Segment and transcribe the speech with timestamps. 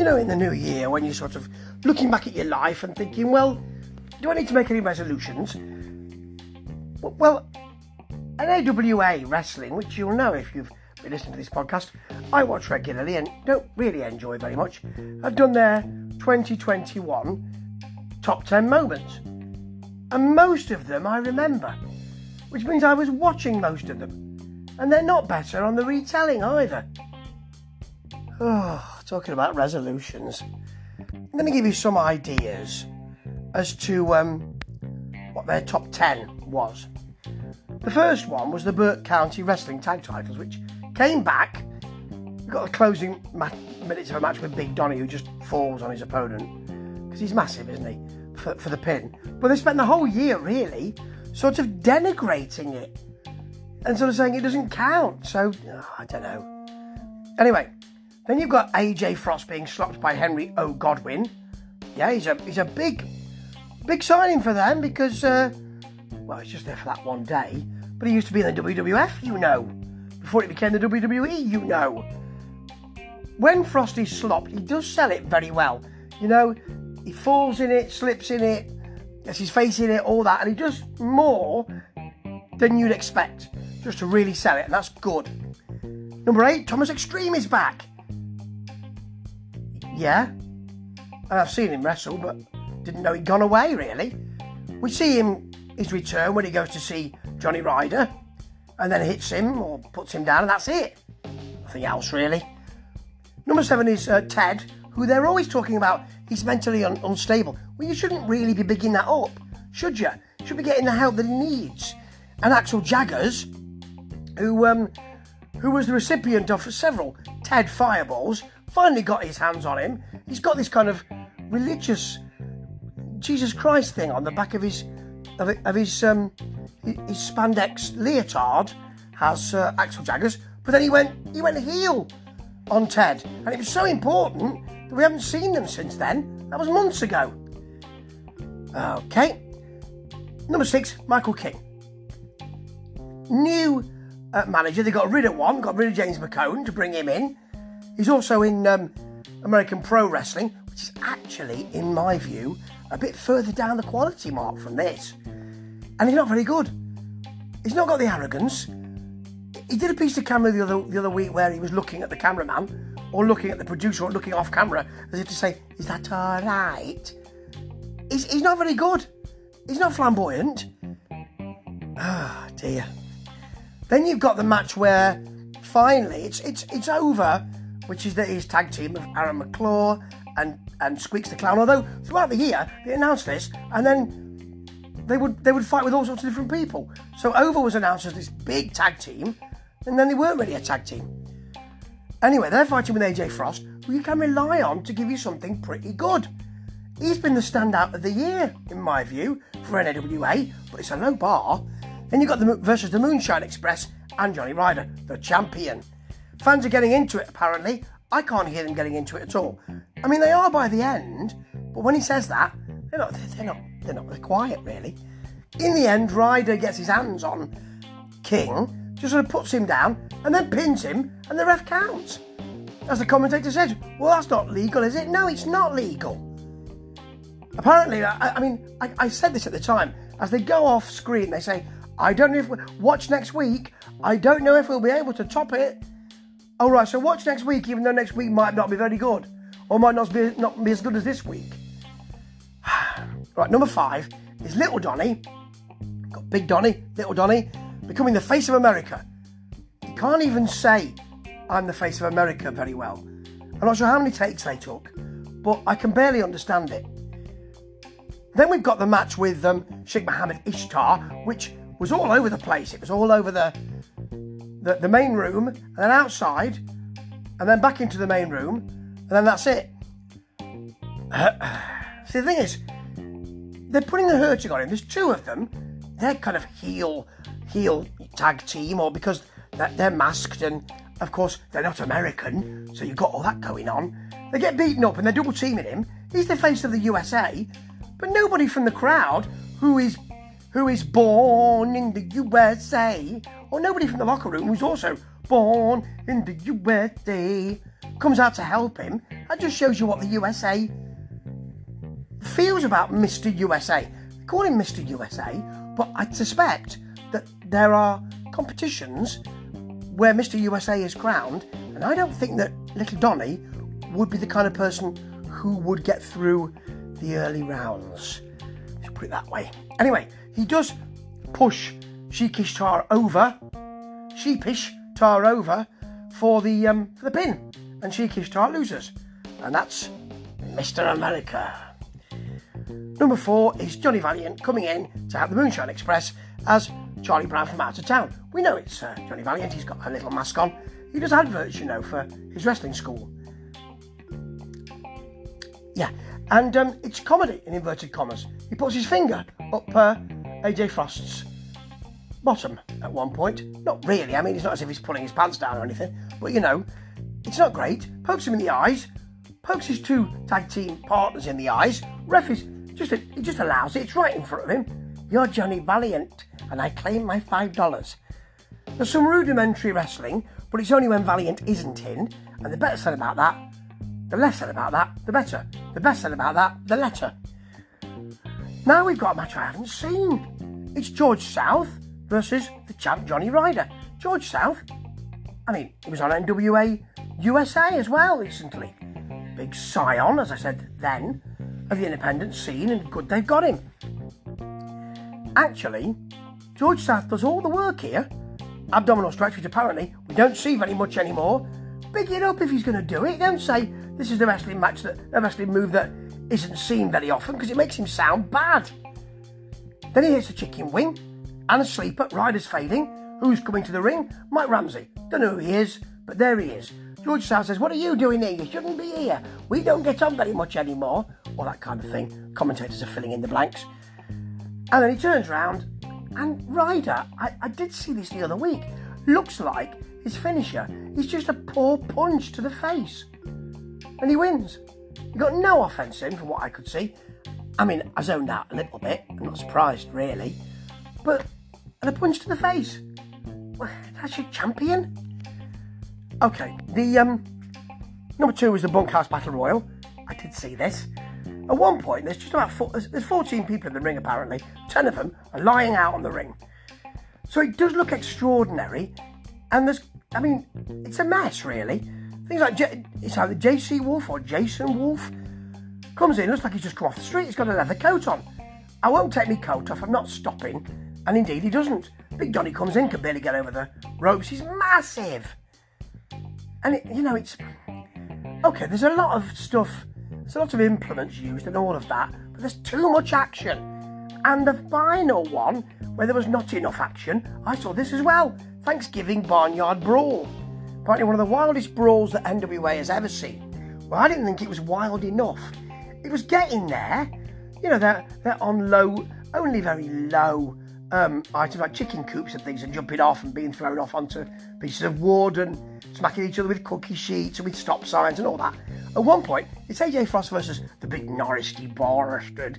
[0.00, 1.46] you know, in the new year when you're sort of
[1.84, 3.62] looking back at your life and thinking, well,
[4.22, 5.54] do I need to make any resolutions?
[7.02, 7.46] Well,
[8.38, 10.72] NWA wrestling, which you'll know if you've
[11.02, 11.90] been listening to this podcast,
[12.32, 14.80] I watch regularly and don't really enjoy very much.
[15.22, 15.82] I've done their
[16.18, 21.76] 2021 top 10 moments, and most of them I remember,
[22.48, 26.42] which means I was watching most of them, and they're not better on the retelling
[26.42, 26.86] either.
[28.42, 30.40] Oh, talking about resolutions.
[31.00, 32.86] I'm going to give you some ideas
[33.54, 34.56] as to um,
[35.32, 36.86] what their top 10 was.
[37.80, 40.60] The first one was the Burke County Wrestling Tag Titles, which
[40.94, 41.64] came back.
[42.12, 43.50] We got the closing ma-
[43.84, 47.34] minutes of a match with Big Donny, who just falls on his opponent because he's
[47.34, 49.16] massive, isn't he, for, for the pin.
[49.40, 50.94] But they spent the whole year really
[51.32, 52.96] sort of denigrating it
[53.84, 55.26] and sort of saying it doesn't count.
[55.26, 56.66] So oh, I don't know.
[57.40, 57.70] Anyway,
[58.26, 60.72] then you've got AJ Frost being slopped by Henry O.
[60.72, 61.30] Godwinn.
[61.96, 63.04] Yeah, he's a he's a big
[63.86, 65.52] big signing for them because uh,
[66.30, 67.64] well, he's just there for that one day.
[67.98, 69.62] But he used to be in the WWF, you know,
[70.20, 72.04] before it became the WWE, you know.
[73.36, 75.82] When Frosty's slopped, he does sell it very well.
[76.20, 76.54] You know,
[77.04, 78.70] he falls in it, slips in it,
[79.24, 81.66] gets his face in it, all that, and he does more
[82.58, 83.48] than you'd expect
[83.82, 85.28] just to really sell it, and that's good.
[86.24, 87.86] Number eight, Thomas Extreme is back.
[90.00, 90.30] Yeah,
[91.30, 92.38] I've seen him wrestle, but
[92.84, 94.16] didn't know he'd gone away really.
[94.80, 98.08] We see him his return when he goes to see Johnny Ryder,
[98.78, 100.96] and then hits him or puts him down, and that's it.
[101.64, 102.42] Nothing else really.
[103.44, 106.00] Number seven is uh, Ted, who they're always talking about.
[106.30, 107.58] He's mentally un- unstable.
[107.76, 109.32] Well, you shouldn't really be bigging that up,
[109.70, 110.08] should you?
[110.40, 110.46] you?
[110.46, 111.94] Should be getting the help that he needs.
[112.42, 113.48] And Axel Jaggers,
[114.38, 114.90] who um,
[115.58, 120.02] who was the recipient of several Ted fireballs, finally got his hands on him.
[120.26, 121.04] He's got this kind of
[121.50, 122.18] religious
[123.18, 124.84] Jesus Christ thing on the back of his
[125.38, 126.32] of, of his um,
[126.84, 128.72] his spandex leotard
[129.14, 132.08] has uh, Axel Jaggers, but then he went he went heel
[132.70, 136.48] on Ted, and it was so important that we haven't seen them since then.
[136.50, 137.32] That was months ago.
[138.74, 139.42] Okay,
[140.48, 141.60] number six, Michael King,
[143.28, 143.84] new
[144.32, 144.82] uh, manager.
[144.82, 147.36] They got rid of one, got rid of James McCone to bring him in.
[148.00, 148.90] He's also in um,
[149.42, 152.56] American Pro Wrestling, which is actually, in my view,
[152.90, 155.12] a bit further down the quality mark from this.
[155.26, 156.70] And he's not very good.
[157.62, 158.68] He's not got the arrogance.
[159.68, 162.00] He did a piece of camera the other the other week where he was looking
[162.00, 165.34] at the cameraman or looking at the producer or looking off camera as if to
[165.34, 167.12] say, Is that all right?
[168.10, 169.04] He's, he's not very good.
[169.68, 170.64] He's not flamboyant.
[171.98, 172.86] Ah, oh, dear.
[173.88, 175.22] Then you've got the match where
[175.60, 177.46] finally it's it's it's over,
[177.86, 180.02] which is his tag team of Aaron McClaw
[180.36, 181.58] and, and Squeaks the Clown.
[181.58, 184.30] Although throughout the year they announced this and then
[185.06, 186.88] they would they would fight with all sorts of different people.
[187.18, 189.34] So Over was announced as this big tag team,
[189.86, 191.26] and then they weren't really a tag team.
[192.22, 195.60] Anyway, they're fighting with AJ Frost, who you can rely on to give you something
[195.60, 196.28] pretty good.
[197.00, 200.96] He's been the standout of the year, in my view, for NWA, but it's a
[200.96, 201.64] low bar.
[202.08, 203.88] Then you've got the versus the Moonshine Express
[204.18, 205.82] and Johnny Ryder, the champion.
[206.40, 207.84] Fans are getting into it apparently.
[208.12, 209.60] I can't hear them getting into it at all.
[210.02, 211.34] I mean, they are by the end,
[211.74, 212.56] but when he says that,
[212.90, 213.12] they're not.
[213.12, 213.56] They're not.
[213.82, 214.08] They're not.
[214.08, 214.96] They're quiet, really.
[215.58, 217.54] In the end, Ryder gets his hands on
[218.24, 222.18] King, just sort of puts him down, and then pins him, and the ref counts.
[222.88, 226.26] As the commentator says, "Well, that's not legal, is it?" No, it's not legal.
[227.58, 229.94] Apparently, I, I mean, I, I, said this at the time.
[230.18, 231.64] As they go off screen, they say,
[231.98, 233.72] "I don't know if we watch next week.
[234.02, 235.82] I don't know if we'll be able to top it."
[236.60, 239.26] All right, so watch next week, even though next week might not be very good,
[239.70, 241.50] or might not be not be as good as this week.
[243.34, 244.10] right, number five
[244.44, 245.22] is Little Donny.
[246.10, 247.50] Got Big Donny, Little Donny,
[247.86, 249.06] becoming the face of America.
[249.80, 250.94] He can't even say
[251.48, 253.02] I'm the face of America very well.
[253.54, 254.90] I'm not sure how many takes they took,
[255.42, 256.84] but I can barely understand it.
[258.34, 262.36] Then we've got the match with um, Sheikh Mohammed Ishtar, which was all over the
[262.36, 262.74] place.
[262.74, 263.50] It was all over the
[264.62, 266.56] the, the main room, and then outside,
[267.38, 268.66] and then back into the main room,
[268.98, 269.70] and then that's it.
[272.06, 272.58] See, the thing is,
[273.70, 274.68] they're putting the hurting on him.
[274.68, 275.48] There's two of them.
[275.98, 277.06] They're kind of heel,
[277.48, 277.86] heel
[278.16, 279.22] tag team, or because
[279.76, 280.70] they're masked, and
[281.00, 283.96] of course they're not American, so you've got all that going on.
[284.32, 285.86] They get beaten up, and they're double teaming him.
[286.12, 287.46] He's the face of the USA,
[287.98, 289.26] but nobody from the crowd
[289.60, 289.96] who is
[290.52, 293.20] who is born in the USA
[293.50, 294.96] or nobody from the locker room who's also
[295.28, 297.60] born in the USA
[297.98, 299.02] comes out to help him.
[299.28, 300.68] That just shows you what the USA
[302.20, 303.34] feels about Mr.
[303.38, 303.88] USA.
[304.18, 304.86] They call him Mr.
[304.88, 305.42] USA,
[305.76, 306.78] but I suspect
[307.12, 308.02] that there are
[308.32, 309.20] competitions
[309.94, 310.38] where Mr.
[310.40, 313.40] USA is crowned, and I don't think that little Donny
[313.92, 314.96] would be the kind of person
[315.28, 316.54] who would get through
[317.00, 318.22] the early rounds.
[318.80, 319.50] Let's put it that way.
[319.78, 320.72] Anyway, he does
[321.32, 321.72] push
[322.10, 323.38] Sheikh Ishtar over,
[324.16, 325.66] Sheepish Tar over
[326.12, 327.52] for the um, for the pin,
[327.82, 328.92] and Sheikh Ishtar loses,
[329.42, 329.88] and that's
[330.42, 330.92] Mr.
[330.92, 331.74] America.
[332.68, 336.12] Number four is Johnny Valiant coming in to have the Moonshine Express
[336.46, 336.70] as
[337.02, 338.12] Charlie Brown from Out of Town.
[338.32, 340.52] We know it's uh, Johnny Valiant, he's got a little mask on.
[340.92, 343.08] He does adverts, you know, for his wrestling school.
[345.76, 345.90] Yeah,
[346.30, 348.26] and um, it's comedy in inverted commas.
[348.48, 349.94] He puts his finger up uh,
[350.44, 351.24] AJ Frost's
[352.22, 353.42] bottom at one point.
[353.64, 355.94] Not really, I mean, it's not as if he's pulling his pants down or anything,
[356.20, 356.64] but you know,
[357.24, 357.88] it's not great.
[358.04, 358.88] Pokes him in the eyes,
[359.42, 361.82] pokes his two tag team partners in the eyes.
[362.06, 362.44] Ref is
[362.74, 364.94] just, a, he just allows it, it's right in front of him.
[365.10, 367.96] You're Johnny Valiant, and I claim my $5.
[368.76, 372.08] There's some rudimentary wrestling, but it's only when Valiant isn't in,
[372.42, 373.36] and the better said about that,
[374.08, 375.46] the less said about that, the better.
[375.74, 377.14] The best said about that, the letter.
[378.66, 380.72] Now we've got a match I haven't seen.
[380.76, 381.68] It's George South
[382.10, 383.68] versus the champ Johnny Ryder.
[383.96, 384.58] George South,
[385.48, 386.82] I mean, he was on NWA
[387.20, 388.74] USA as well recently.
[389.36, 391.22] Big scion, as I said then,
[391.70, 393.60] of the independent scene, and good they've got him.
[395.36, 395.94] Actually,
[396.54, 398.08] George South does all the work here.
[398.72, 401.48] Abdominal stretch, which apparently we don't see very much anymore.
[401.92, 403.18] Big it up if he's going to do it.
[403.18, 405.90] Don't say this is the wrestling match that the wrestling move that
[406.28, 408.68] isn't seen very often because it makes him sound bad.
[409.94, 410.98] Then he hits a chicken wing
[411.50, 412.08] and a sleeper.
[412.12, 413.18] Ryder's fading.
[413.20, 414.10] Who's coming to the ring?
[414.30, 414.88] Mike Ramsey.
[415.10, 416.72] Don't know who he is, but there he is.
[417.04, 418.30] George South says, What are you doing here?
[418.30, 419.20] You shouldn't be here.
[419.48, 421.04] We don't get on very much anymore.
[421.36, 422.32] All that kind of thing.
[422.34, 423.64] Commentators are filling in the blanks.
[424.08, 425.66] And then he turns around,
[426.16, 428.62] and Ryder, I, I did see this the other week,
[429.06, 429.74] looks like
[430.04, 433.06] his finisher is just a poor punch to the face.
[433.24, 434.58] And he wins.
[435.12, 436.94] He got no offence in from what I could see.
[437.58, 439.04] I mean, I zoned out a little bit.
[439.10, 440.34] I'm not surprised, really.
[441.04, 441.26] But,
[441.82, 442.80] and a punch to the face.
[443.56, 444.94] Well, that's your champion.
[446.20, 447.24] Okay, the um,
[448.18, 449.66] number two was the Bunkhouse Battle Royal.
[450.06, 450.88] I did see this.
[451.24, 454.40] At one point, there's just about four, there's, there's 14 people in the ring apparently.
[454.68, 456.34] Ten of them are lying out on the ring.
[457.30, 458.92] So it does look extraordinary,
[459.50, 459.80] and there's,
[460.14, 460.46] I mean,
[460.84, 461.78] it's a mess really.
[462.28, 465.10] Things like J- it's either JC Wolf or Jason Wolf
[465.96, 467.24] comes in, looks like he's just come off the street.
[467.24, 468.22] He's got a leather coat on.
[468.82, 469.82] I won't take my coat off.
[469.82, 470.66] I'm not stopping,
[471.06, 471.90] and indeed he doesn't.
[472.16, 474.28] Big Johnny comes in, can barely get over the ropes.
[474.28, 475.36] He's massive,
[476.64, 477.36] and it, you know it's
[478.44, 478.66] okay.
[478.66, 479.86] There's a lot of stuff
[480.30, 483.58] there's a lot of implements used and all of that, but there's too much action.
[484.24, 485.62] And the final one,
[485.96, 490.28] where there was not enough action, I saw this as well Thanksgiving Barnyard Brawl.
[490.82, 493.42] Apparently, one of the wildest brawls that NWA has ever seen.
[493.88, 495.40] Well, I didn't think it was wild enough.
[496.04, 497.10] It was getting there.
[497.60, 500.56] You know, they're, they're on low, only very low
[500.92, 504.24] um, items like chicken coops and things and jumping off and being thrown off onto
[504.60, 505.58] pieces of wood and
[505.94, 508.54] smacking each other with cookie sheets and with stop signs and all that.
[508.96, 512.58] At one point, it's AJ Frost versus the big Norristy bastard.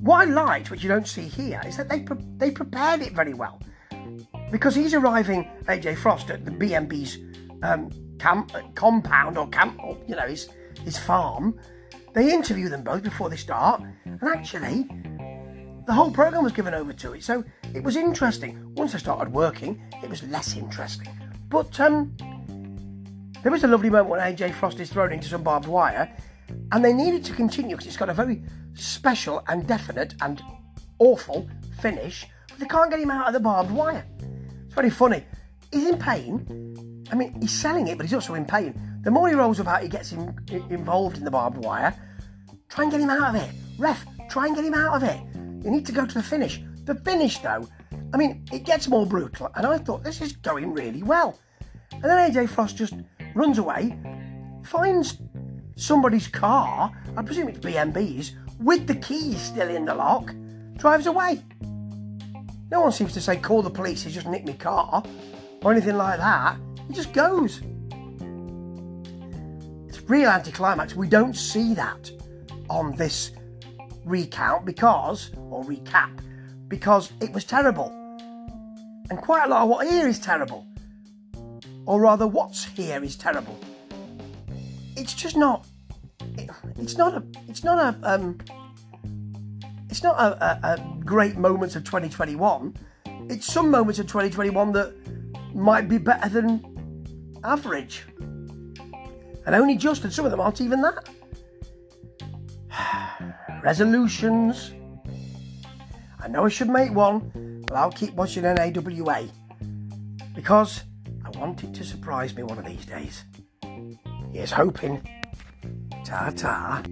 [0.00, 3.12] What I liked, which you don't see here, is that they pre- they prepared it
[3.12, 3.60] very well
[4.50, 7.18] because he's arriving AJ Frost at the BMB's
[7.62, 10.48] um, camp, uh, compound or camp, or you know his
[10.84, 11.58] his farm.
[12.12, 14.88] They interview them both before they start, and actually,
[15.86, 17.22] the whole program was given over to it.
[17.22, 18.74] So it was interesting.
[18.74, 21.08] Once I started working, it was less interesting.
[21.48, 22.14] But um,
[23.44, 26.14] was a lovely moment when AJ Frost is thrown into some barbed wire,
[26.72, 28.42] and they needed to continue because it's got a very
[28.74, 30.42] special and definite and
[30.98, 31.48] awful
[31.80, 34.04] finish, but they can't get him out of the barbed wire.
[34.66, 35.24] It's very funny.
[35.72, 37.04] He's in pain.
[37.10, 39.00] I mean, he's selling it, but he's also in pain.
[39.02, 40.36] The more he rolls about, he gets him
[40.68, 41.94] involved in the barbed wire.
[42.68, 43.50] Try and get him out of it.
[43.78, 45.35] Ref, try and get him out of it.
[45.62, 46.62] You need to go to the finish.
[46.84, 47.68] The finish, though,
[48.12, 51.38] I mean, it gets more brutal, and I thought this is going really well.
[51.92, 52.94] And then AJ Frost just
[53.34, 53.96] runs away,
[54.64, 55.18] finds
[55.76, 60.34] somebody's car, I presume it's BMB's, with the keys still in the lock,
[60.76, 61.42] drives away.
[62.70, 65.02] No one seems to say, call the police, he's just nicked my car,
[65.62, 66.56] or anything like that.
[66.88, 67.60] He just goes.
[69.88, 70.94] It's real anticlimax.
[70.94, 72.10] We don't see that
[72.68, 73.32] on this
[74.06, 76.18] recount because, or recap,
[76.68, 77.90] because it was terrible.
[79.10, 80.66] And quite a lot of what here is terrible
[81.86, 83.58] or rather, what's here is terrible.
[84.96, 85.66] it's just not.
[86.36, 87.22] It, it's not a.
[87.48, 87.96] It's not a.
[88.14, 88.38] Um,
[89.88, 92.74] it's not a, a, a great moments of 2021.
[93.30, 94.94] It's some moments of 2021 that
[95.54, 101.08] might be better than average, and only just, and some of them aren't even that.
[103.66, 104.72] Resolutions.
[106.20, 109.28] I know I should make one, but I'll keep watching NWA
[110.36, 110.84] because
[111.24, 113.24] I want it to surprise me one of these days.
[114.32, 115.02] Here's hoping.
[116.04, 116.84] Ta ta.